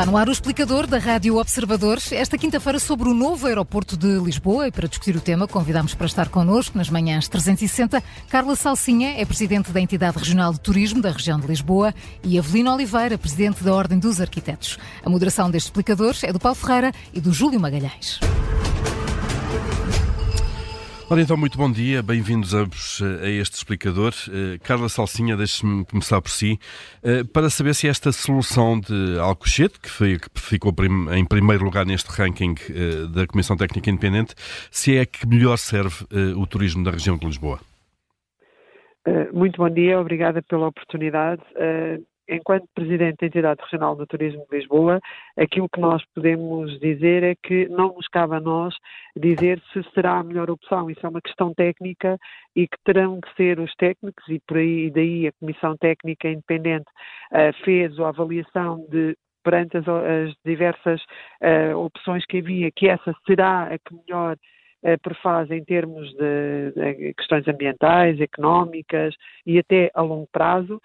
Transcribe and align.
Está 0.00 0.10
no 0.10 0.16
ar 0.16 0.30
o 0.30 0.32
explicador 0.32 0.86
da 0.86 0.96
Rádio 0.96 1.36
Observadores. 1.36 2.10
Esta 2.10 2.38
quinta-feira 2.38 2.78
sobre 2.78 3.06
o 3.06 3.12
novo 3.12 3.46
aeroporto 3.46 3.98
de 3.98 4.18
Lisboa 4.18 4.66
e 4.66 4.72
para 4.72 4.88
discutir 4.88 5.14
o 5.14 5.20
tema 5.20 5.46
convidamos 5.46 5.92
para 5.92 6.06
estar 6.06 6.30
connosco 6.30 6.78
nas 6.78 6.88
manhãs 6.88 7.28
360 7.28 8.02
Carla 8.30 8.56
Salsinha, 8.56 9.20
é 9.20 9.26
presidente 9.26 9.70
da 9.70 9.78
entidade 9.78 10.16
regional 10.16 10.54
de 10.54 10.60
turismo 10.60 11.02
da 11.02 11.10
região 11.10 11.38
de 11.38 11.46
Lisboa 11.46 11.94
e 12.24 12.38
Avelino 12.38 12.72
Oliveira, 12.72 13.18
presidente 13.18 13.62
da 13.62 13.74
Ordem 13.74 13.98
dos 13.98 14.22
Arquitetos. 14.22 14.78
A 15.04 15.10
moderação 15.10 15.50
deste 15.50 15.66
explicador 15.66 16.16
é 16.22 16.32
do 16.32 16.40
Paulo 16.40 16.56
Ferreira 16.56 16.92
e 17.12 17.20
do 17.20 17.30
Júlio 17.30 17.60
Magalhães. 17.60 18.20
Ora 21.12 21.22
então, 21.22 21.36
muito 21.36 21.58
bom 21.58 21.68
dia, 21.68 22.04
bem-vindos 22.04 22.54
ambos 22.54 23.00
eh, 23.02 23.26
a 23.26 23.28
este 23.30 23.56
explicador. 23.56 24.12
Uh, 24.28 24.62
Carla 24.62 24.88
Salsinha, 24.88 25.36
deixe-me 25.36 25.84
começar 25.84 26.22
por 26.22 26.30
si, 26.30 26.56
uh, 27.02 27.26
para 27.32 27.50
saber 27.50 27.74
se 27.74 27.88
esta 27.88 28.12
solução 28.12 28.78
de 28.78 29.18
Alcochete, 29.18 29.80
que, 29.80 29.90
foi, 29.90 30.18
que 30.20 30.40
ficou 30.40 30.72
em 31.12 31.24
primeiro 31.24 31.64
lugar 31.64 31.84
neste 31.84 32.08
ranking 32.10 32.54
da 33.12 33.26
Comissão 33.26 33.56
Técnica 33.56 33.90
Independente, 33.90 34.36
se 34.70 34.98
é 34.98 35.00
a 35.00 35.06
que 35.06 35.26
melhor 35.26 35.56
serve 35.56 36.06
o 36.36 36.46
turismo 36.46 36.84
da 36.84 36.92
região 36.92 37.18
de 37.18 37.26
Lisboa. 37.26 37.58
Muito 39.32 39.56
bom 39.56 39.68
dia, 39.68 39.98
obrigada 39.98 40.40
pela 40.42 40.68
oportunidade 40.68 41.42
enquanto 42.30 42.66
Presidente 42.74 43.18
da 43.20 43.26
Entidade 43.26 43.60
Regional 43.62 43.96
do 43.96 44.06
Turismo 44.06 44.46
de 44.50 44.58
Lisboa, 44.58 45.00
aquilo 45.36 45.68
que 45.68 45.80
nós 45.80 46.02
podemos 46.14 46.78
dizer 46.80 47.22
é 47.22 47.34
que 47.34 47.68
não 47.68 47.94
nos 47.94 48.08
cabe 48.08 48.36
a 48.36 48.40
nós 48.40 48.74
dizer 49.16 49.60
se 49.72 49.82
será 49.94 50.18
a 50.18 50.24
melhor 50.24 50.50
opção. 50.50 50.90
Isso 50.90 51.04
é 51.04 51.08
uma 51.08 51.20
questão 51.20 51.52
técnica 51.54 52.16
e 52.54 52.66
que 52.66 52.76
terão 52.84 53.20
que 53.20 53.34
ser 53.34 53.58
os 53.58 53.72
técnicos, 53.74 54.26
e 54.28 54.40
por 54.46 54.56
aí 54.56 54.90
daí 54.90 55.26
a 55.26 55.32
Comissão 55.32 55.76
Técnica 55.76 56.28
Independente 56.28 56.90
uh, 57.32 57.64
fez 57.64 57.98
a 57.98 58.08
avaliação 58.08 58.86
de 58.88 59.16
perante 59.42 59.76
as, 59.76 59.88
as 59.88 60.34
diversas 60.44 61.00
uh, 61.42 61.76
opções 61.76 62.24
que 62.26 62.38
havia, 62.38 62.70
que 62.70 62.88
essa 62.88 63.14
será 63.26 63.64
a 63.64 63.78
que 63.78 63.94
melhor 64.06 64.36
uh, 64.36 65.00
prefaz 65.02 65.50
em 65.50 65.64
termos 65.64 66.10
de, 66.14 66.72
de, 66.72 67.14
questões 67.14 67.46
ambientais, 67.48 68.20
económicas 68.20 69.14
e 69.46 69.58
até 69.58 69.90
a 69.94 70.02
longo 70.02 70.28
prazo. 70.30 70.80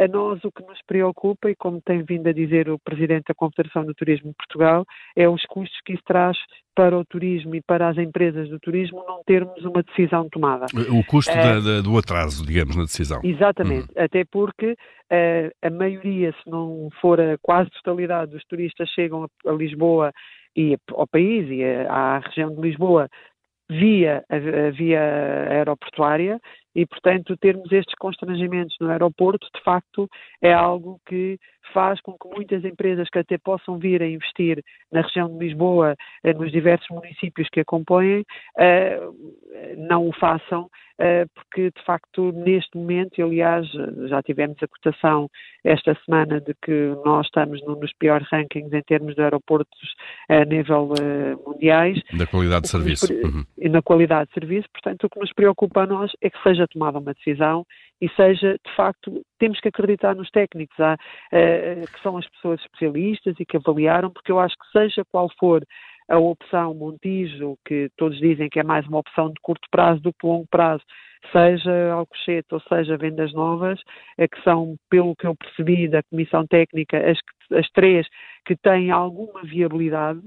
A 0.00 0.06
nós 0.06 0.42
o 0.44 0.52
que 0.52 0.62
nos 0.62 0.80
preocupa, 0.86 1.50
e 1.50 1.56
como 1.56 1.80
tem 1.80 2.04
vindo 2.04 2.28
a 2.28 2.32
dizer 2.32 2.70
o 2.70 2.78
Presidente 2.78 3.24
da 3.28 3.34
Confederação 3.34 3.84
do 3.84 3.94
Turismo 3.94 4.30
de 4.30 4.36
Portugal, 4.36 4.84
é 5.16 5.28
os 5.28 5.44
custos 5.46 5.76
que 5.84 5.94
isso 5.94 6.02
traz 6.06 6.36
para 6.78 6.96
o 6.96 7.04
turismo 7.04 7.56
e 7.56 7.60
para 7.60 7.88
as 7.88 7.98
empresas 7.98 8.48
do 8.48 8.60
turismo 8.60 9.04
não 9.04 9.20
termos 9.26 9.64
uma 9.64 9.82
decisão 9.82 10.28
tomada. 10.30 10.66
O 10.92 11.04
custo 11.04 11.32
é, 11.32 11.42
da, 11.42 11.58
da, 11.58 11.80
do 11.80 11.98
atraso, 11.98 12.46
digamos, 12.46 12.76
na 12.76 12.84
decisão. 12.84 13.20
Exatamente, 13.24 13.88
uhum. 13.96 14.04
até 14.04 14.24
porque 14.24 14.72
uh, 14.72 15.50
a 15.60 15.70
maioria, 15.70 16.30
se 16.30 16.48
não 16.48 16.88
for 17.00 17.20
a 17.20 17.36
quase 17.42 17.68
totalidade 17.70 18.30
dos 18.30 18.44
turistas 18.44 18.88
chegam 18.90 19.24
a, 19.24 19.50
a 19.50 19.52
Lisboa 19.52 20.12
e 20.56 20.76
ao 20.92 21.08
país 21.08 21.48
e 21.50 21.64
a, 21.64 21.92
à 21.92 22.18
região 22.20 22.54
de 22.54 22.60
Lisboa 22.60 23.08
via 23.70 24.24
via 24.74 25.00
aeroportuária 25.50 26.40
e, 26.74 26.86
portanto, 26.86 27.36
termos 27.36 27.70
estes 27.72 27.94
constrangimentos 27.96 28.76
no 28.80 28.90
aeroporto, 28.90 29.46
de 29.54 29.62
facto, 29.62 30.08
é 30.40 30.52
algo 30.52 31.00
que 31.06 31.38
faz 31.72 32.00
com 32.00 32.12
que 32.12 32.28
muitas 32.28 32.64
empresas 32.64 33.08
que 33.10 33.18
até 33.18 33.38
possam 33.38 33.78
vir 33.78 34.02
a 34.02 34.08
investir 34.08 34.62
na 34.92 35.02
região 35.02 35.28
de 35.28 35.38
Lisboa, 35.38 35.94
eh, 36.24 36.32
nos 36.32 36.50
diversos 36.50 36.88
municípios 36.90 37.48
que 37.50 37.60
a 37.60 37.64
compõem, 37.64 38.24
eh, 38.58 39.00
não 39.76 40.08
o 40.08 40.12
façam, 40.12 40.68
eh, 40.98 41.26
porque 41.34 41.70
de 41.70 41.84
facto 41.84 42.32
neste 42.32 42.76
momento, 42.76 43.18
e 43.18 43.22
aliás 43.22 43.66
já 44.08 44.22
tivemos 44.22 44.56
a 44.62 44.68
cotação 44.68 45.28
esta 45.62 45.96
semana 46.04 46.40
de 46.40 46.54
que 46.62 46.94
nós 47.04 47.26
estamos 47.26 47.62
num 47.64 47.78
dos 47.78 47.92
piores 47.94 48.26
rankings 48.30 48.72
em 48.72 48.82
termos 48.82 49.14
de 49.14 49.22
aeroportos 49.22 49.94
a 50.28 50.44
nível 50.44 50.94
mundiais. 51.46 52.00
Da 52.16 52.26
qualidade 52.26 52.62
de 52.62 52.68
serviço. 52.68 53.12
Uhum. 53.12 53.44
Na 53.70 53.82
qualidade 53.82 54.28
de 54.28 54.34
serviço, 54.34 54.68
portanto 54.72 55.04
o 55.04 55.10
que 55.10 55.20
nos 55.20 55.32
preocupa 55.32 55.82
a 55.82 55.86
nós 55.86 56.12
é 56.20 56.30
que 56.30 56.42
seja 56.42 56.57
tomada 56.66 56.98
uma 56.98 57.14
decisão 57.14 57.64
e 58.00 58.08
seja, 58.10 58.56
de 58.64 58.76
facto, 58.76 59.22
temos 59.38 59.60
que 59.60 59.68
acreditar 59.68 60.14
nos 60.14 60.30
técnicos, 60.30 60.78
há, 60.80 60.94
uh, 60.94 61.92
que 61.92 62.02
são 62.02 62.16
as 62.16 62.28
pessoas 62.28 62.60
especialistas 62.60 63.34
e 63.38 63.44
que 63.44 63.56
avaliaram, 63.56 64.10
porque 64.10 64.32
eu 64.32 64.38
acho 64.38 64.54
que 64.56 64.78
seja 64.78 65.04
qual 65.10 65.28
for 65.38 65.62
a 66.08 66.18
opção 66.18 66.74
Montijo, 66.74 67.56
que 67.66 67.90
todos 67.96 68.18
dizem 68.18 68.48
que 68.48 68.58
é 68.58 68.64
mais 68.64 68.86
uma 68.86 68.98
opção 68.98 69.28
de 69.28 69.40
curto 69.42 69.68
prazo 69.70 70.00
do 70.00 70.12
que 70.12 70.26
longo 70.26 70.46
prazo, 70.50 70.82
seja 71.32 71.92
Alcochete 71.92 72.48
ou 72.52 72.60
seja 72.60 72.96
Vendas 72.96 73.32
Novas, 73.34 73.80
é 74.16 74.26
que 74.26 74.40
são, 74.42 74.76
pelo 74.88 75.14
que 75.14 75.26
eu 75.26 75.36
percebi 75.36 75.88
da 75.88 76.02
Comissão 76.04 76.46
Técnica, 76.46 76.98
as, 76.98 77.18
as 77.52 77.68
três 77.70 78.06
que 78.46 78.56
têm 78.56 78.90
alguma 78.90 79.42
viabilidade, 79.42 80.20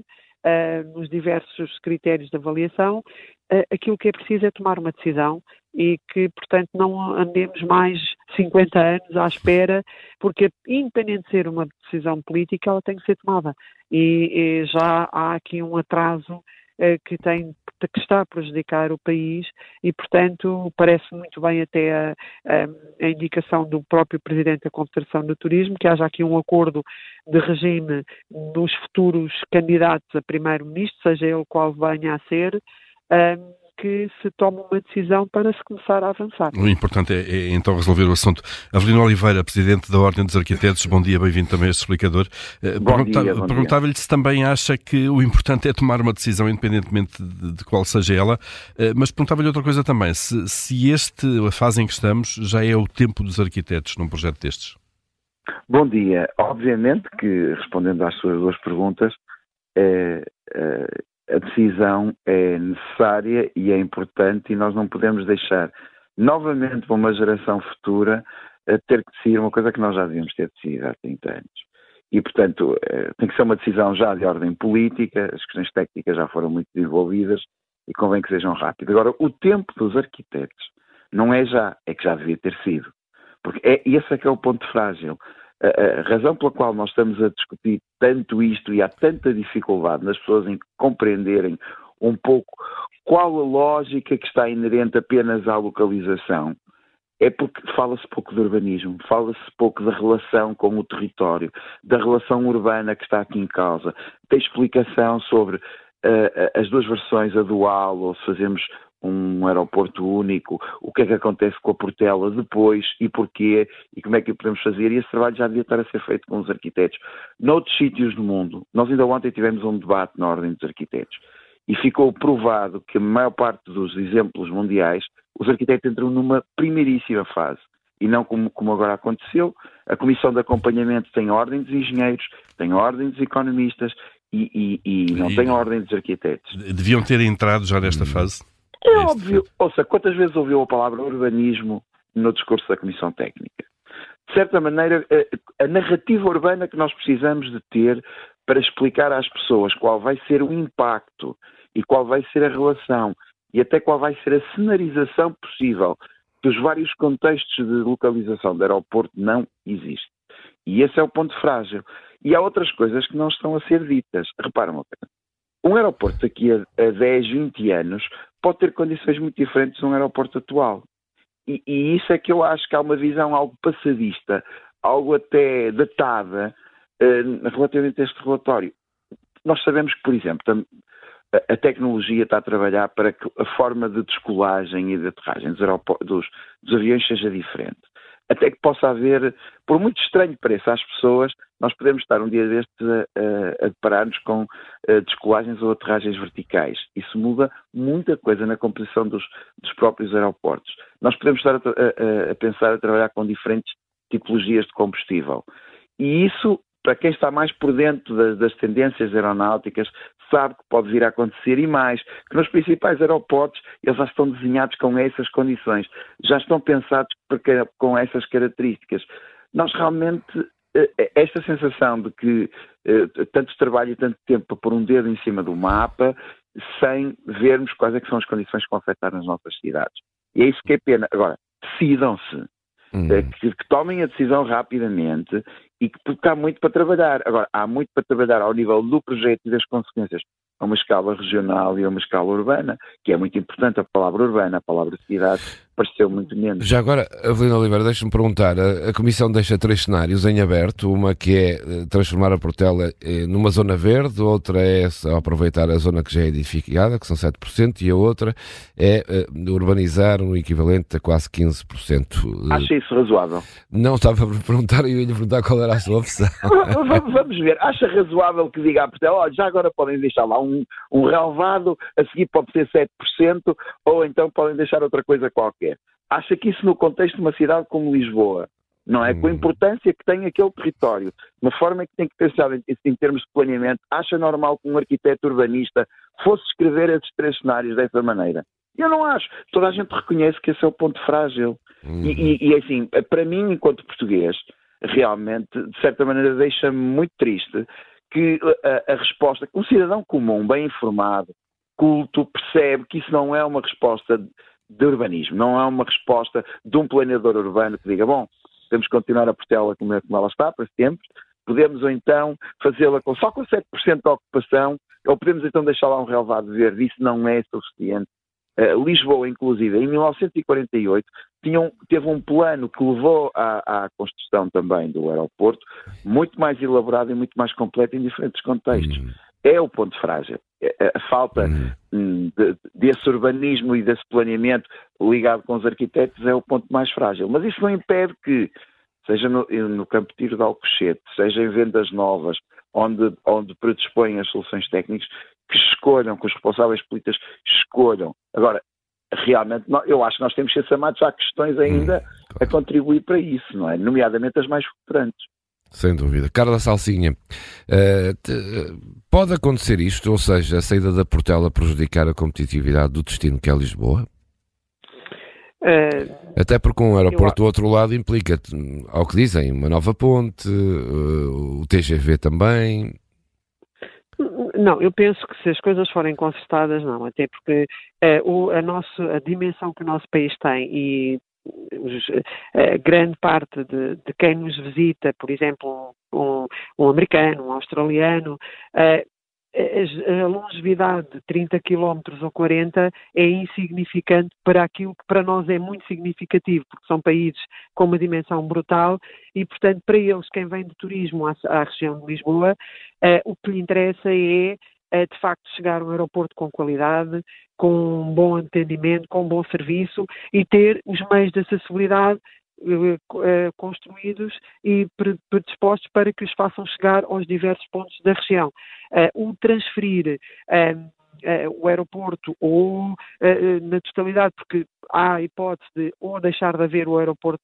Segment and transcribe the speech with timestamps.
[0.44, 5.42] uh, nos diversos critérios de avaliação, uh, aquilo que é preciso é tomar uma decisão
[5.74, 7.98] e que, portanto, não andemos mais
[8.36, 9.82] 50 anos à espera,
[10.20, 13.54] porque, independente de ser uma decisão política, ela tem que ser tomada.
[13.90, 17.54] E, e já há aqui um atraso uh, que, tem,
[17.88, 19.46] que está a prejudicar o país
[19.82, 22.14] e, portanto, parece muito bem até a,
[22.46, 26.82] a, a, indicação do próprio Presidente da Confederação do Turismo, que haja aqui um acordo
[27.26, 32.60] de regime nos futuros candidatos a Primeiro-Ministro, seja ele qual venha a ser,
[33.10, 36.52] um, que se tome uma decisão para se começar a avançar.
[36.56, 38.40] O importante é, é então resolver o assunto.
[38.72, 42.28] Avelino Oliveira, Presidente da Ordem dos Arquitetos, bom dia, bem-vindo também a este explicador.
[42.62, 47.54] Eh, Pergunta Perguntava-lhe se também acha que o importante é tomar uma decisão, independentemente de,
[47.54, 48.38] de qual seja ela,
[48.78, 52.64] eh, mas perguntava-lhe outra coisa também, se, se este, a fase em que estamos, já
[52.64, 54.76] é o tempo dos arquitetos num projeto destes.
[55.68, 56.28] Bom dia.
[56.38, 59.12] Obviamente que, respondendo às suas duas perguntas,
[59.76, 60.22] é,
[60.54, 60.86] é,
[61.32, 65.72] a decisão é necessária e é importante e nós não podemos deixar
[66.16, 68.22] novamente para uma geração futura
[68.86, 71.72] ter que decidir uma coisa que nós já devíamos ter decidido há 30 anos.
[72.12, 76.16] E, portanto, eh, tem que ser uma decisão já de ordem política, as questões técnicas
[76.16, 77.42] já foram muito desenvolvidas
[77.88, 78.94] e convém que sejam rápidas.
[78.94, 80.70] Agora, o tempo dos arquitetos
[81.10, 82.92] não é já, é que já devia ter sido.
[83.42, 85.18] Porque é, esse é que é o ponto frágil
[85.62, 90.18] a razão pela qual nós estamos a discutir tanto isto e há tanta dificuldade nas
[90.18, 91.58] pessoas em compreenderem
[92.00, 92.56] um pouco
[93.04, 96.56] qual a lógica que está inerente apenas à localização
[97.20, 101.52] é porque fala-se pouco de urbanismo, fala-se pouco da relação com o território,
[101.84, 103.94] da relação urbana que está aqui em causa,
[104.28, 105.60] da explicação sobre
[106.54, 108.62] as duas versões, a dual, ou se fazemos
[109.02, 114.00] um aeroporto único, o que é que acontece com a Portela depois e porquê e
[114.00, 116.26] como é que o podemos fazer e esse trabalho já devia estar a ser feito
[116.28, 116.98] com os arquitetos.
[117.38, 121.18] Noutros sítios do mundo, nós ainda ontem tivemos um debate na Ordem dos Arquitetos
[121.66, 125.04] e ficou provado que a maior parte dos exemplos mundiais,
[125.38, 127.60] os arquitetos entram numa primeiríssima fase
[128.00, 129.54] e não como, como agora aconteceu.
[129.86, 132.24] A Comissão de Acompanhamento tem ordem dos engenheiros,
[132.56, 133.92] tem ordem dos economistas
[134.32, 136.56] e, e, e não e tem ordem dos arquitetos.
[136.56, 138.42] Deviam ter entrado já nesta fase?
[138.84, 139.44] É óbvio.
[139.58, 141.82] Ouça, quantas vezes ouviu a palavra urbanismo
[142.14, 143.64] no discurso da Comissão Técnica?
[144.32, 145.06] de certa maneira,
[145.58, 148.02] a, a narrativa urbana que nós precisamos de ter
[148.46, 151.36] para explicar às pessoas qual vai ser o impacto
[151.74, 153.14] e qual vai ser a relação
[153.52, 155.96] e até qual vai ser a cenarização possível
[156.42, 160.10] dos vários contextos de localização do aeroporto não existe.
[160.66, 161.84] E esse é o ponto frágil.
[162.24, 164.28] E há outras coisas que não estão a ser ditas.
[164.40, 165.12] Repara uma coisa.
[165.64, 168.08] Um aeroporto daqui a, a 10, 20 anos
[168.40, 170.82] pode ter condições muito diferentes de um aeroporto atual.
[171.46, 174.44] E, e, isso é que eu acho que há uma visão algo passadista,
[174.82, 176.54] algo até datada
[177.02, 178.72] uh, relativamente a este relatório.
[179.44, 180.64] Nós sabemos que, por exemplo,
[181.48, 185.80] a tecnologia está a trabalhar para que a forma de descolagem e de aterragem dos,
[186.02, 186.26] dos,
[186.62, 187.80] dos aviões seja diferente.
[188.32, 189.34] Até que possa haver,
[189.66, 193.66] por muito estranho que pareça às pessoas, nós podemos estar um dia destes a, a,
[193.66, 194.46] a deparar-nos com
[194.88, 196.78] a, descolagens ou aterragens verticais.
[196.96, 199.22] Isso muda muita coisa na composição dos,
[199.62, 200.74] dos próprios aeroportos.
[201.00, 203.72] Nós podemos estar a, a pensar a trabalhar com diferentes
[204.10, 205.44] tipologias de combustível.
[205.98, 209.88] E isso para quem está mais por dentro das, das, tendências aeronáuticas,
[210.30, 214.30] sabe que pode vir a acontecer e mais, que nos principais aeroportos eles já estão
[214.30, 215.86] desenhados com essas condições,
[216.24, 217.08] já estão pensados
[217.78, 219.04] com essas características.
[219.52, 220.24] Nós realmente,
[220.74, 222.50] eh, eh, esta sensação de que
[222.86, 226.16] eh, tanto trabalho e tanto tempo para pôr um dedo em cima do mapa,
[226.80, 230.02] sem vermos quais é são as condições que vão afetar nas nossas cidades.
[230.34, 231.06] E é isso que é pena.
[231.12, 232.46] Agora, decidam-se.
[232.94, 233.08] Hum.
[233.08, 235.42] Que, que, tomem a decisão rapidamente
[235.80, 237.22] e que porque há muito para trabalhar.
[237.26, 240.22] Agora, há muito para trabalhar ao nível do projeto e das consequências
[240.60, 244.22] a uma escala regional e a uma escala urbana, que é muito importante a palavra
[244.22, 245.42] urbana, a palavra cidade,
[245.74, 246.66] pareceu muito menos.
[246.66, 251.14] Já agora, Avelina Oliveira, deixa-me perguntar, a, a, Comissão deixa três cenários em aberto, uma
[251.14, 256.02] que é eh, transformar a Portela eh, numa zona verde, outra é aproveitar a zona
[256.02, 258.34] que já é edificada, que são 7%, e a outra
[258.76, 262.52] é uh, urbanizar um equivalente a quase 15%.
[262.52, 263.42] Acha isso razoável?
[263.70, 266.28] Não, estava a perguntar e eu ia lhe perguntar qual era a sua opção.
[267.12, 270.64] Vamos ver, acha razoável que diga à Portela, olha, já agora podem deixar lá um,
[270.90, 273.54] um relevado, a seguir pode ser 7%,
[273.86, 275.78] ou então podem deixar outra coisa qualquer quer.
[276.10, 278.48] Acha que isso no contexto de uma cidade como Lisboa,
[278.86, 279.14] não é?
[279.14, 279.34] Com a hum.
[279.34, 283.28] importância que tem aquele território, uma forma que tem que pensar em, em, termos de
[283.32, 285.86] planeamento, acha normal que um arquiteto urbanista
[286.22, 288.44] fosse escrever esses três cenários dessa maneira?
[288.76, 289.28] Eu não acho.
[289.52, 291.58] Toda a gente reconhece que esse é o ponto frágil.
[291.84, 292.04] Uhum.
[292.04, 294.36] E, e, e, assim, para mim, enquanto português,
[294.82, 297.66] realmente, de certa maneira, deixa-me muito triste
[298.10, 301.32] que a, a resposta, que um cidadão comum, bem informado,
[301.76, 304.18] culto, percebe que isso não é uma resposta
[304.78, 308.26] de urbanismo, não há uma resposta de um planeador urbano que diga, bom,
[308.70, 311.06] temos que continuar a portela como, como ela está para sempre,
[311.46, 314.76] podemos ou então fazê-la só com 7% de ocupação,
[315.06, 318.08] ou podemos então deixar lá um relevado verde, isso não é suficiente.
[318.58, 321.06] Uh, Lisboa, inclusive, em 1948,
[321.42, 325.64] tinham, teve um plano que levou à, à, construção também do aeroporto,
[326.04, 328.98] muito mais elaborado e muito mais completo em diferentes contextos.
[328.98, 329.10] Hum.
[329.44, 330.38] É o ponto frágil.
[330.62, 331.72] É, a falta hum.
[331.92, 332.32] hum.
[332.36, 334.68] de, desse urbanismo e desse planeamento
[335.00, 337.28] ligado com os arquitetos é o ponto mais frágil.
[337.28, 338.50] Mas isso não impede que,
[339.06, 342.38] seja no, no campo de tiro de Alcochete, seja em vendas novas,
[342.72, 345.08] onde, onde predispõem as soluções técnicas,
[345.50, 348.14] que escolham, que os responsáveis políticos escolham.
[348.34, 348.62] Agora,
[349.12, 352.38] realmente, eu acho que nós temos que ser chamados, há questões ainda hum, claro.
[352.40, 353.76] a contribuir para isso, não é?
[353.76, 355.26] Nomeadamente as mais futurantes.
[355.72, 356.28] Sem dúvida.
[356.30, 358.32] Carla Salsinha, uh, te,
[359.10, 363.50] pode acontecer isto, ou seja, a saída da Portela prejudicar a competitividade do destino que
[363.50, 364.06] é Lisboa?
[365.62, 367.44] Uh, Até porque um aeroporto eu...
[367.44, 368.38] do outro lado implica,
[368.88, 372.94] ao que dizem, uma nova ponte, uh, o TGV também.
[374.54, 377.66] Não, eu penso que se as coisas forem consertadas, não, até porque
[378.24, 381.20] o, a, nossa, a dimensão que o nosso país tem e
[382.54, 386.46] a grande parte de, de, quem nos visita, por exemplo, um,
[386.78, 388.38] um americano, um australiano,
[388.74, 395.58] a longevidade de 30 km ou 40 é insignificante para aquilo que para nós é
[395.58, 397.40] muito significativo, porque são países
[397.74, 398.98] com uma dimensão brutal
[399.34, 402.56] e, portanto, para eles, quem vem de turismo à, à região de Lisboa,
[403.04, 404.56] uh, o que lhe interessa é
[404.92, 407.22] é de facto chegar a um aeroporto com qualidade,
[407.56, 412.20] com um bom atendimento, com um bom serviço e ter os meios de acessibilidade
[412.60, 414.86] eh, eh, construídos e
[415.30, 418.52] predispostos para que os façam chegar aos diversos pontos da região.
[418.92, 420.18] Eh, o transferir
[421.60, 426.88] o aeroporto ou uh, na totalidade, porque há a hipótese de ou deixar de haver
[426.88, 427.42] o aeroporto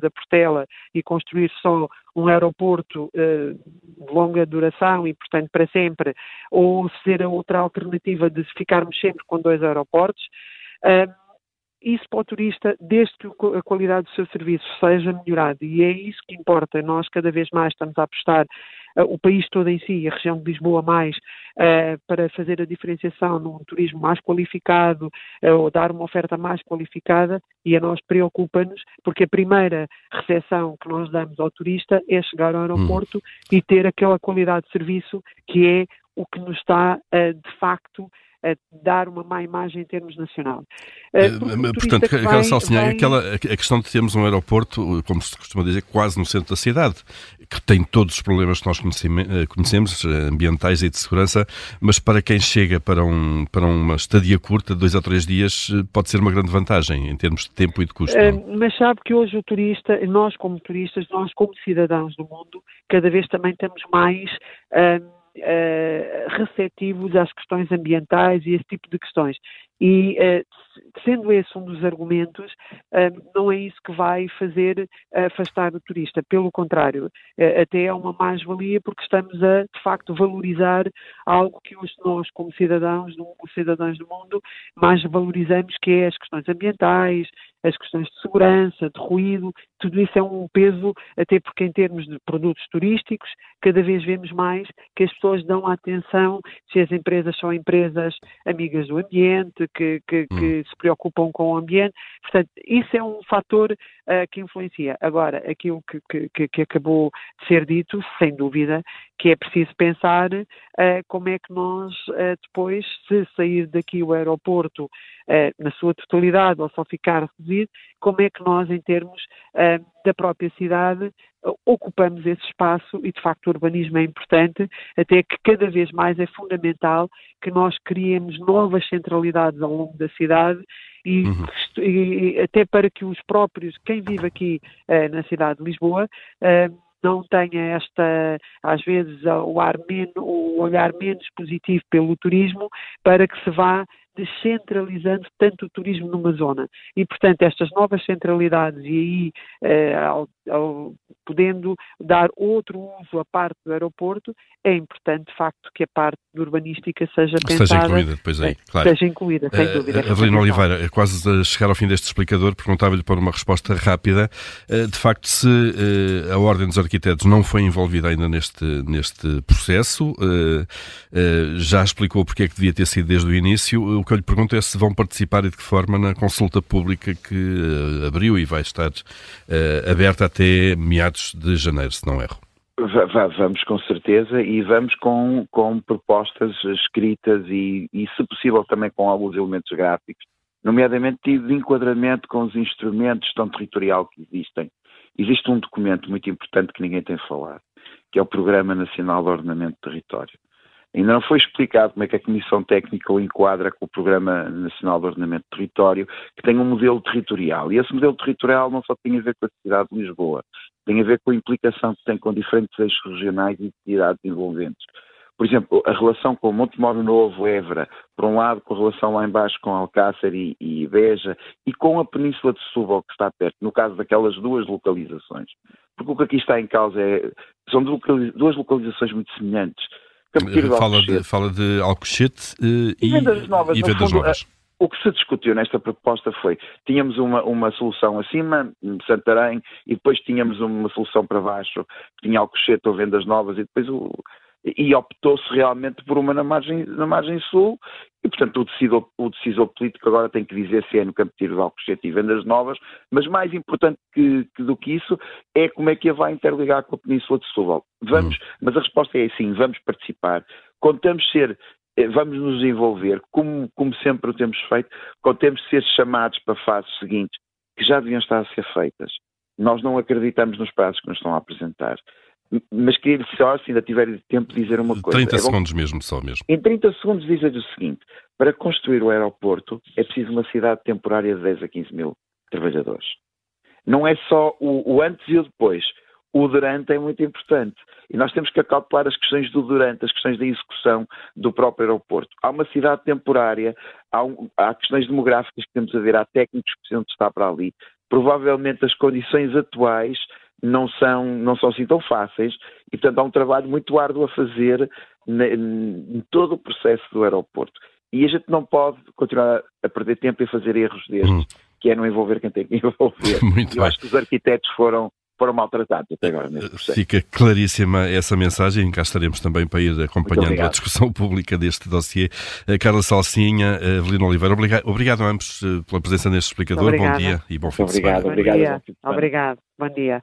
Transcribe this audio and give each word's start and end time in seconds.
da 0.00 0.10
Portela 0.10 0.66
e 0.94 1.02
construir 1.02 1.50
só 1.60 1.88
um 2.16 2.28
aeroporto 2.28 3.10
de 3.12 4.12
longa 4.12 4.46
duração 4.46 5.06
e, 5.06 5.12
portanto, 5.12 5.48
para 5.52 5.66
sempre, 5.68 6.14
ou 6.50 6.88
ser 7.04 7.22
a 7.22 7.28
outra 7.28 7.58
alternativa 7.58 8.30
de 8.30 8.44
ficarmos 8.56 8.98
sempre 9.00 9.22
com 9.26 9.40
dois 9.40 9.62
aeroportos. 9.62 10.22
isso 11.82 12.04
para 12.08 12.20
o 12.20 12.24
turista, 12.24 12.76
desde 12.80 13.14
que 13.18 13.26
a 13.56 13.62
qualidade 13.62 14.06
do 14.06 14.14
seu 14.14 14.26
serviço 14.28 14.64
seja 14.80 15.12
melhorada. 15.12 15.58
E 15.62 15.82
é 15.82 15.90
isso 15.90 16.20
que 16.26 16.34
importa. 16.34 16.80
Nós, 16.80 17.08
cada 17.08 17.30
vez 17.30 17.48
mais, 17.52 17.72
estamos 17.72 17.98
a 17.98 18.04
apostar 18.04 18.46
o 19.04 19.18
país 19.18 19.46
todo 19.50 19.68
em 19.68 19.78
si, 19.80 20.08
a 20.08 20.14
região 20.14 20.38
de 20.38 20.52
Lisboa 20.52 20.82
mais, 20.82 21.16
uh, 21.16 21.98
para 22.06 22.28
fazer 22.30 22.60
a 22.60 22.66
diferenciação 22.66 23.38
num 23.38 23.58
turismo 23.66 24.00
mais 24.00 24.20
qualificado 24.20 25.06
uh, 25.42 25.52
ou 25.52 25.70
dar 25.70 25.90
uma 25.92 26.04
oferta 26.04 26.36
mais 26.36 26.62
qualificada. 26.62 27.40
E 27.64 27.76
a 27.76 27.80
nós 27.80 28.00
preocupa-nos, 28.06 28.82
porque 29.04 29.24
a 29.24 29.28
primeira 29.28 29.86
recepção 30.12 30.76
que 30.80 30.88
nós 30.88 31.10
damos 31.10 31.38
ao 31.38 31.50
turista 31.50 32.02
é 32.08 32.22
chegar 32.22 32.54
ao 32.54 32.62
aeroporto 32.62 33.18
hum. 33.18 33.20
e 33.52 33.62
ter 33.62 33.86
aquela 33.86 34.18
qualidade 34.18 34.66
de 34.66 34.72
serviço 34.72 35.22
que 35.46 35.66
é 35.66 35.86
o 36.16 36.26
que 36.26 36.40
nos 36.40 36.56
está, 36.58 36.98
de 37.12 37.58
facto, 37.60 38.10
a 38.44 38.54
dar 38.84 39.08
uma 39.08 39.24
má 39.24 39.42
imagem 39.42 39.82
em 39.82 39.84
termos 39.84 40.16
nacional. 40.16 40.62
Eh, 41.12 41.30
portanto, 41.74 42.08
vai, 42.08 42.44
Salsinha, 42.44 42.82
vai... 42.82 42.90
aquela, 42.90 43.34
a 43.34 43.38
questão 43.38 43.80
de 43.80 43.90
termos 43.90 44.14
um 44.14 44.24
aeroporto, 44.24 45.02
como 45.06 45.20
se 45.20 45.36
costuma 45.36 45.64
dizer, 45.64 45.82
quase 45.82 46.18
no 46.18 46.24
centro 46.24 46.50
da 46.50 46.56
cidade, 46.56 46.96
que 47.50 47.60
tem 47.60 47.82
todos 47.82 48.14
os 48.14 48.22
problemas 48.22 48.60
que 48.60 48.66
nós 48.66 48.78
eh, 48.78 49.46
conhecemos, 49.46 50.04
eh, 50.04 50.28
ambientais 50.32 50.82
e 50.82 50.90
de 50.90 50.96
segurança, 50.96 51.46
mas 51.80 51.98
para 51.98 52.22
quem 52.22 52.38
chega 52.38 52.78
para, 52.78 53.04
um, 53.04 53.44
para 53.50 53.66
uma 53.66 53.96
estadia 53.96 54.38
curta, 54.38 54.74
dois 54.74 54.94
a 54.94 55.02
três 55.02 55.26
dias, 55.26 55.68
pode 55.92 56.08
ser 56.08 56.20
uma 56.20 56.30
grande 56.30 56.50
vantagem 56.50 57.08
em 57.08 57.16
termos 57.16 57.44
de 57.44 57.50
tempo 57.50 57.82
e 57.82 57.86
de 57.86 57.92
custo. 57.92 58.16
Uh, 58.16 58.58
mas 58.58 58.76
sabe 58.76 59.00
que 59.04 59.14
hoje 59.14 59.36
o 59.36 59.42
turista, 59.42 59.98
nós 60.06 60.36
como 60.36 60.60
turistas, 60.60 61.06
nós 61.10 61.32
como 61.34 61.52
cidadãos 61.64 62.14
do 62.16 62.24
mundo, 62.24 62.62
cada 62.88 63.10
vez 63.10 63.26
também 63.28 63.52
estamos 63.52 63.82
mais. 63.92 64.30
Uh, 64.72 65.17
receptivos 66.28 67.14
às 67.16 67.32
questões 67.32 67.70
ambientais 67.70 68.44
e 68.46 68.54
esse 68.54 68.64
tipo 68.64 68.88
de 68.90 68.98
questões. 68.98 69.36
E, 69.80 70.16
uh, 70.18 70.44
sendo 71.04 71.32
esse 71.32 71.56
um 71.56 71.64
dos 71.64 71.84
argumentos, 71.84 72.52
uh, 72.92 73.30
não 73.34 73.50
é 73.50 73.56
isso 73.56 73.76
que 73.84 73.92
vai 73.92 74.28
fazer 74.38 74.88
afastar 75.12 75.74
o 75.74 75.80
turista. 75.80 76.22
Pelo 76.28 76.50
contrário, 76.50 77.06
uh, 77.06 77.62
até 77.62 77.84
é 77.84 77.92
uma 77.92 78.14
mais-valia 78.18 78.80
porque 78.80 79.02
estamos 79.02 79.42
a, 79.42 79.62
de 79.62 79.82
facto, 79.82 80.14
valorizar 80.14 80.84
algo 81.26 81.60
que 81.62 81.74
nós, 82.04 82.30
como 82.32 82.52
cidadãos, 82.54 83.14
cidadãos 83.54 83.98
do 83.98 84.06
mundo, 84.06 84.40
mais 84.76 85.02
valorizamos, 85.02 85.74
que 85.82 85.90
é 85.90 86.06
as 86.06 86.18
questões 86.18 86.48
ambientais, 86.48 87.28
as 87.64 87.76
questões 87.76 88.06
de 88.06 88.20
segurança, 88.20 88.90
de 88.90 89.00
ruído, 89.00 89.52
tudo 89.80 90.00
isso 90.00 90.16
é 90.16 90.22
um 90.22 90.46
peso, 90.52 90.94
até 91.16 91.40
porque 91.40 91.64
em 91.64 91.72
termos 91.72 92.04
de 92.06 92.18
produtos 92.24 92.64
turísticos, 92.70 93.28
cada 93.60 93.82
vez 93.82 94.04
vemos 94.04 94.30
mais 94.32 94.66
que 94.94 95.04
as 95.04 95.12
pessoas 95.14 95.44
dão 95.44 95.66
atenção 95.66 96.40
se 96.72 96.80
as 96.80 96.90
empresas 96.92 97.36
são 97.38 97.52
empresas 97.52 98.14
amigas 98.46 98.86
do 98.88 98.98
ambiente, 98.98 99.66
que, 99.74 100.00
que, 100.06 100.26
hum. 100.30 100.38
que 100.38 100.64
se 100.68 100.76
preocupam 100.76 101.30
com 101.32 101.52
o 101.52 101.56
ambiente. 101.56 101.94
Portanto, 102.22 102.50
isso 102.66 102.96
é 102.96 103.02
um 103.02 103.20
fator 103.24 103.72
uh, 103.72 104.28
que 104.30 104.40
influencia. 104.40 104.96
Agora, 105.00 105.38
aquilo 105.50 105.82
que, 105.82 106.28
que, 106.30 106.48
que, 106.48 106.62
acabou 106.62 107.10
de 107.40 107.46
ser 107.46 107.64
dito, 107.64 108.02
sem 108.18 108.34
dúvida, 108.34 108.82
que 109.18 109.30
é 109.30 109.36
preciso 109.36 109.74
pensar 109.76 110.32
uh, 110.32 110.44
como 111.08 111.28
é 111.28 111.38
que 111.38 111.52
nós 111.52 111.92
uh, 112.08 112.36
depois, 112.42 112.84
se 113.06 113.26
sair 113.36 113.66
daqui 113.66 114.02
o 114.02 114.12
aeroporto 114.12 114.88
na 115.58 115.70
sua 115.72 115.92
totalidade 115.92 116.58
ou 116.58 116.70
só 116.70 116.86
ficar 116.86 117.28
reduzido, 117.38 117.70
como 118.00 118.22
é 118.22 118.30
que 118.30 118.42
nós, 118.42 118.70
em 118.70 118.80
termos 118.80 119.22
da 120.02 120.14
própria 120.14 120.50
cidade, 120.56 121.12
ocupamos 121.66 122.24
esse 122.26 122.44
espaço 122.44 123.00
e, 123.02 123.12
de 123.12 123.20
facto, 123.20 123.46
o 123.46 123.50
urbanismo 123.50 123.98
é 123.98 124.02
importante, 124.02 124.68
até 124.96 125.22
que 125.22 125.36
cada 125.44 125.70
vez 125.70 125.90
mais 125.92 126.18
é 126.18 126.26
fundamental 126.26 127.08
que 127.42 127.50
nós 127.50 127.76
criemos 127.84 128.38
novas 128.40 128.86
centralidades 128.88 129.60
ao 129.60 129.72
longo 129.72 129.96
da 129.96 130.08
cidade 130.10 130.62
e, 131.04 131.24
uhum. 131.24 131.46
e 131.78 132.40
até 132.40 132.64
para 132.64 132.90
que 132.90 133.04
os 133.04 133.18
próprios, 133.26 133.76
quem 133.84 134.00
vive 134.00 134.26
aqui 134.26 134.60
uh, 134.88 135.14
na 135.14 135.22
cidade 135.24 135.58
de 135.58 135.64
Lisboa, 135.64 136.04
uh, 136.42 136.88
não 137.02 137.22
tenha 137.22 137.76
esta, 137.76 138.38
às 138.62 138.82
vezes, 138.82 139.22
o, 139.24 139.60
ar 139.60 139.76
menos, 139.88 140.12
o 140.16 140.60
olhar 140.60 140.92
menos 141.00 141.24
positivo 141.36 141.82
pelo 141.90 142.16
turismo, 142.16 142.68
para 143.04 143.26
que 143.26 143.42
se 143.44 143.50
vá 143.50 143.84
descentralizando 144.18 145.28
tanto 145.38 145.66
o 145.66 145.70
turismo 145.70 146.08
numa 146.08 146.32
zona. 146.32 146.68
E, 146.96 147.06
portanto, 147.06 147.42
estas 147.42 147.70
novas 147.70 148.04
centralidades 148.04 148.82
e 148.84 148.88
aí 148.88 149.32
eh, 149.62 149.96
podendo 151.24 151.74
dar 152.00 152.28
outro 152.36 152.78
uso 153.00 153.18
à 153.18 153.24
parte 153.24 153.56
do 153.64 153.72
aeroporto, 153.72 154.34
é 154.64 154.74
importante, 154.74 155.26
de 155.26 155.36
facto, 155.36 155.70
que 155.74 155.84
a 155.84 155.86
parte 155.94 156.18
urbanística 156.36 157.08
seja 157.14 157.36
pensada. 157.46 157.66
Seja 157.66 157.84
incluída 157.84 158.16
depois 158.16 158.40
aí, 158.40 158.56
claro. 158.70 158.88
Seja 158.90 159.06
incluída, 159.06 159.50
sem 159.54 159.66
uh, 159.66 159.72
dúvida. 159.72 160.00
Avelino 160.00 160.40
Oliveira, 160.40 160.84
é 160.84 160.88
quase 160.88 161.28
a 161.28 161.44
chegar 161.44 161.68
ao 161.68 161.74
fim 161.74 161.86
deste 161.86 162.04
explicador, 162.04 162.54
perguntava-lhe 162.56 163.02
para 163.02 163.20
uma 163.20 163.30
resposta 163.30 163.74
rápida. 163.74 164.28
Uh, 164.68 164.86
de 164.88 164.98
facto, 164.98 165.28
se 165.28 165.46
uh, 165.46 166.32
a 166.32 166.38
Ordem 166.38 166.66
dos 166.66 166.78
Arquitetos 166.78 167.24
não 167.24 167.44
foi 167.44 167.62
envolvida 167.62 168.08
ainda 168.08 168.28
neste, 168.28 168.64
neste 168.86 169.40
processo, 169.42 170.14
já 171.56 171.82
explicou 171.82 172.24
porque 172.24 172.44
é 172.44 172.48
que 172.48 172.54
devia 172.54 172.72
ter 172.72 172.86
sido 172.86 173.06
desde 173.06 173.28
o 173.28 173.34
início 173.34 173.80
que 174.08 174.12
eu 174.14 174.16
lhe 174.16 174.22
pergunto 174.22 174.56
é 174.56 174.60
se 174.60 174.78
vão 174.78 174.94
participar 174.94 175.44
e 175.44 175.50
de 175.50 175.56
que 175.56 175.62
forma 175.62 175.98
na 175.98 176.14
consulta 176.14 176.62
pública 176.62 177.14
que 177.14 177.34
uh, 177.34 178.06
abriu 178.06 178.38
e 178.38 178.44
vai 178.44 178.62
estar 178.62 178.88
uh, 178.88 179.90
aberta 179.90 180.24
até 180.24 180.37
meados 180.76 181.34
de 181.34 181.56
janeiro, 181.56 181.92
se 181.92 182.06
não 182.06 182.20
erro. 182.20 182.38
Vamos 183.36 183.62
com 183.64 183.78
certeza 183.80 184.40
e 184.40 184.62
vamos 184.62 184.94
com, 184.96 185.44
com 185.50 185.80
propostas 185.80 186.54
escritas 186.64 187.44
e, 187.48 187.88
e, 187.92 188.06
se 188.16 188.24
possível, 188.24 188.64
também 188.64 188.90
com 188.90 189.08
alguns 189.08 189.34
elementos 189.34 189.76
gráficos, 189.76 190.24
nomeadamente 190.62 191.38
de 191.38 191.54
enquadramento 191.54 192.28
com 192.28 192.44
os 192.44 192.54
instrumentos 192.54 193.22
de 193.22 193.26
gestão 193.26 193.48
territorial 193.48 194.06
que 194.06 194.22
existem. 194.22 194.70
Existe 195.18 195.50
um 195.50 195.58
documento 195.58 196.08
muito 196.08 196.30
importante 196.30 196.72
que 196.72 196.82
ninguém 196.82 197.02
tem 197.02 197.18
falado, 197.28 197.60
que 198.12 198.18
é 198.20 198.22
o 198.22 198.26
Programa 198.26 198.76
Nacional 198.76 199.24
de 199.24 199.28
Ordenamento 199.30 199.76
do 199.82 199.90
Território. 199.90 200.38
Ainda 200.94 201.12
não 201.12 201.20
foi 201.20 201.38
explicado 201.38 201.92
como 201.92 202.04
é 202.04 202.08
que 202.08 202.16
a 202.16 202.20
Comissão 202.20 202.62
Técnica 202.62 203.12
o 203.12 203.20
enquadra 203.20 203.70
com 203.70 203.84
o 203.84 203.88
Programa 203.88 204.48
Nacional 204.48 204.98
de 205.00 205.06
Ordenamento 205.06 205.44
do 205.50 205.56
Território, 205.56 206.06
que 206.34 206.42
tem 206.42 206.58
um 206.58 206.64
modelo 206.64 207.00
territorial. 207.02 207.70
E 207.70 207.78
esse 207.78 207.92
modelo 207.92 208.14
territorial 208.14 208.70
não 208.70 208.82
só 208.82 208.94
tem 209.02 209.18
a 209.18 209.20
ver 209.20 209.34
com 209.38 209.46
a 209.46 209.50
cidade 209.62 209.88
de 209.92 209.98
Lisboa, 209.98 210.42
tem 210.86 211.00
a 211.00 211.04
ver 211.04 211.20
com 211.22 211.30
a 211.30 211.34
implicação 211.34 211.94
que 211.94 212.04
tem 212.04 212.16
com 212.16 212.32
diferentes 212.32 212.76
eixos 212.78 213.12
regionais 213.12 213.60
e 213.60 213.70
cidades 213.84 214.20
envolventes. 214.24 214.84
Por 215.36 215.46
exemplo, 215.46 215.82
a 215.86 215.92
relação 215.92 216.34
com 216.34 216.50
Montemoro 216.50 217.00
Novo, 217.00 217.46
Évora, 217.46 217.88
por 218.16 218.24
um 218.24 218.38
lado, 218.38 218.60
com 218.62 218.74
a 218.74 218.78
relação 218.78 219.14
lá 219.14 219.24
embaixo 219.24 219.56
com 219.62 219.70
Alcácer 219.70 220.34
e, 220.34 220.56
e 220.60 220.84
Beja, 220.88 221.36
e 221.64 221.72
com 221.72 222.00
a 222.00 222.04
Península 222.04 222.54
de 222.54 222.60
Setúbal, 222.64 223.04
que 223.04 223.12
está 223.12 223.30
perto, 223.38 223.56
no 223.60 223.70
caso 223.70 223.94
daquelas 223.94 224.34
duas 224.36 224.66
localizações. 224.66 225.48
Porque 225.96 226.10
o 226.10 226.16
que 226.16 226.22
aqui 226.24 226.36
está 226.38 226.58
em 226.58 226.66
causa 226.66 227.00
é, 227.00 227.30
são 227.70 227.84
duas 227.84 228.56
localizações 228.56 229.12
muito 229.12 229.32
semelhantes 229.34 229.84
fala 230.78 231.02
de, 231.02 231.24
fala 231.24 231.50
de 231.50 231.80
Alcochete 231.80 232.54
e, 232.60 232.96
e 233.00 233.10
vendas 233.10 233.48
novas. 233.48 233.76
E 233.76 233.82
vendas 233.82 234.10
fundo, 234.10 234.20
novas. 234.20 234.46
O 234.80 234.88
que 234.88 235.02
se 235.02 235.10
discutiu 235.10 235.54
nesta 235.56 235.78
proposta 235.80 236.30
foi, 236.40 236.56
tínhamos 236.86 237.18
uma, 237.18 237.42
uma 237.42 237.72
solução 237.72 238.20
acima, 238.20 238.72
Santarém, 239.06 239.60
e 239.86 239.94
depois 239.94 240.20
tínhamos 240.20 240.60
uma 240.60 240.88
solução 240.90 241.26
para 241.26 241.40
baixo, 241.40 241.84
que 242.18 242.28
tinha 242.28 242.38
Alcochete 242.38 242.88
ou 242.88 242.94
vendas 242.94 243.26
novas, 243.26 243.58
e 243.58 243.62
depois 243.62 243.88
o, 243.88 244.08
e 244.64 244.94
optou-se 244.94 245.48
realmente 245.54 246.04
por 246.04 246.18
uma 246.18 246.34
na 246.34 246.42
margem, 246.42 246.84
na 246.84 247.06
margem 247.06 247.38
sul 247.50 247.78
e, 248.24 248.28
portanto, 248.28 248.60
o 248.60 248.64
decisor, 248.64 249.08
o 249.16 249.30
decisor 249.30 249.68
político 249.68 250.08
agora 250.08 250.28
tem 250.28 250.44
que 250.44 250.54
dizer 250.54 250.84
se 250.90 250.98
é 250.98 251.04
no 251.04 251.14
Campo 251.14 251.30
de 251.30 251.36
Tiro 251.36 251.54
de 251.54 251.60
Alcochete 251.60 252.08
e 252.08 252.10
vendas 252.10 252.44
novas, 252.44 252.76
mas 253.10 253.26
mais 253.26 253.54
importante 253.54 253.98
que, 254.12 254.46
que, 254.56 254.62
do 254.62 254.76
que 254.76 254.96
isso 254.96 255.18
é 255.54 255.68
como 255.68 255.90
é 255.90 255.96
que 255.96 256.10
a 256.10 256.12
vai 256.12 256.32
interligar 256.32 256.82
com 256.82 256.96
a 256.96 256.98
Península 256.98 257.38
de 257.38 257.46
Setúbal. 257.46 257.84
Vamos, 258.02 258.34
uhum. 258.34 258.46
mas 258.62 258.76
a 258.76 258.80
resposta 258.80 259.18
é 259.18 259.28
sim, 259.30 259.52
vamos 259.52 259.78
participar, 259.84 260.44
contamos 260.80 261.28
ser 261.30 261.56
eh, 261.96 262.08
vamos 262.08 262.38
nos 262.38 262.62
envolver, 262.62 263.20
como, 263.32 263.68
como 263.74 263.94
sempre 263.96 264.30
o 264.30 264.34
temos 264.34 264.58
feito, 264.68 264.88
contemos 265.22 265.60
ser 265.68 265.82
chamados 265.96 266.38
para 266.44 266.54
fases 266.64 266.90
seguintes 266.98 267.38
que 267.76 267.84
já 267.84 268.00
deviam 268.00 268.20
estar 268.20 268.40
a 268.40 268.54
ser 268.54 268.64
feitas. 268.72 269.12
Nós 269.58 269.82
não 269.82 269.98
acreditamos 269.98 270.58
nos 270.58 270.70
prazos 270.72 271.00
que 271.00 271.08
nos 271.08 271.18
estão 271.18 271.34
a 271.34 271.38
apresentar. 271.38 271.96
Mas 272.72 272.96
queria 272.98 273.24
só, 273.36 273.58
se 273.58 273.70
ainda 273.70 273.82
tiver 273.82 274.06
tempo, 274.28 274.54
dizer 274.54 274.80
uma 274.80 275.00
coisa. 275.00 275.18
30 275.18 275.36
é 275.36 275.38
segundos 275.38 275.72
mesmo, 275.72 276.02
só 276.02 276.20
mesmo. 276.20 276.44
Em 276.48 276.58
30 276.58 276.92
segundos 276.94 277.26
dizer 277.26 277.54
o 277.54 277.62
seguinte: 277.74 278.00
para 278.38 278.52
construir 278.52 279.02
o 279.02 279.10
aeroporto 279.10 279.82
é 279.96 280.02
preciso 280.02 280.32
uma 280.32 280.44
cidade 280.50 280.80
temporária 280.84 281.34
de 281.34 281.42
10 281.42 281.62
a 281.62 281.68
15 281.68 281.94
mil 281.94 282.16
trabalhadores. 282.50 283.06
Não 283.86 284.06
é 284.06 284.16
só 284.28 284.56
o, 284.60 284.94
o 284.94 285.02
antes 285.02 285.26
e 285.28 285.38
o 285.38 285.44
depois. 285.44 285.84
O 286.32 286.46
durante 286.46 286.92
é 286.92 286.98
muito 286.98 287.22
importante. 287.22 287.76
E 288.10 288.16
nós 288.16 288.32
temos 288.32 288.50
que 288.50 288.60
acalcular 288.60 289.06
as 289.06 289.16
questões 289.16 289.50
do 289.50 289.62
durante, 289.62 290.04
as 290.04 290.12
questões 290.12 290.38
da 290.38 290.44
execução 290.44 291.06
do 291.34 291.52
próprio 291.52 291.86
aeroporto. 291.86 292.30
Há 292.42 292.50
uma 292.50 292.66
cidade 292.66 293.02
temporária, 293.04 293.74
há, 294.12 294.22
um, 294.22 294.48
há 294.56 294.74
questões 294.74 295.06
demográficas 295.06 295.64
que 295.64 295.72
temos 295.72 295.94
a 295.94 296.00
ver, 296.00 296.16
há 296.16 296.26
técnicos 296.26 296.72
que 296.74 296.80
precisam 296.80 297.02
de 297.02 297.10
estar 297.10 297.30
para 297.32 297.48
ali. 297.48 297.72
Provavelmente 298.10 298.84
as 298.84 298.94
condições 298.94 299.54
atuais 299.56 300.18
não 300.62 300.88
são, 300.88 301.24
não 301.24 301.56
são 301.56 301.68
assim 301.70 301.86
tão 301.86 302.00
fáceis 302.00 302.54
e, 302.92 302.96
portanto, 302.96 303.18
há 303.18 303.22
um 303.22 303.30
trabalho 303.30 303.68
muito 303.68 303.98
árduo 303.98 304.24
a 304.24 304.28
fazer 304.28 304.90
em 305.26 306.22
todo 306.30 306.54
o 306.54 306.58
processo 306.58 307.02
do 307.12 307.22
aeroporto. 307.24 307.78
E 308.12 308.24
a 308.24 308.28
gente 308.28 308.44
não 308.48 308.64
pode 308.64 308.98
continuar 309.14 309.62
a 309.82 309.88
perder 309.88 310.16
tempo 310.16 310.42
e 310.42 310.46
fazer 310.46 310.76
erros 310.76 311.02
destes. 311.08 311.30
Hum. 311.30 311.44
que 311.80 311.90
é 311.90 311.94
não 311.94 312.04
envolver 312.06 312.40
quem 312.40 312.50
tem 312.50 312.66
que 312.66 312.76
envolver. 312.76 313.38
Muito 313.44 313.76
Eu 313.76 313.82
bem. 313.82 313.86
acho 313.88 313.98
que 314.00 314.06
os 314.06 314.14
arquitetos 314.14 314.68
foram, 314.74 315.12
foram 315.38 315.52
maltratados 315.52 316.08
até 316.10 316.26
agora 316.28 316.48
neste 316.50 316.70
processo. 316.70 316.94
Fica 316.98 317.22
claríssima 317.30 318.08
essa 318.08 318.36
mensagem. 318.36 318.90
Cá 318.90 319.02
estaremos 319.02 319.38
também 319.38 319.64
para 319.64 319.80
ir 319.80 319.90
acompanhando 320.02 320.44
a 320.44 320.46
obrigado. 320.46 320.70
discussão 320.72 321.12
pública 321.12 321.56
deste 321.56 321.88
dossiê. 321.88 322.28
Eh, 322.66 322.78
Carla 322.78 323.00
Salsinha, 323.02 323.78
eh, 323.80 323.98
Evelina 323.98 324.24
Oliveira, 324.24 324.54
obriga- 324.54 324.82
obrigado 324.84 325.22
a 325.22 325.26
ambos 325.30 325.60
eh, 325.62 325.82
pela 325.88 326.00
presença 326.00 326.28
neste 326.30 326.48
explicador. 326.50 326.96
Bom 326.96 327.12
dia 327.12 327.40
e 327.48 327.58
bom 327.58 327.70
fim 327.70 327.84
de 327.84 327.90
Obrigado. 327.90 328.22
semana. 328.22 328.36
Bom 328.36 328.42
dia. 328.42 328.82
Obrigado. 329.04 329.58
Bom 329.78 329.88
dia. 329.90 330.22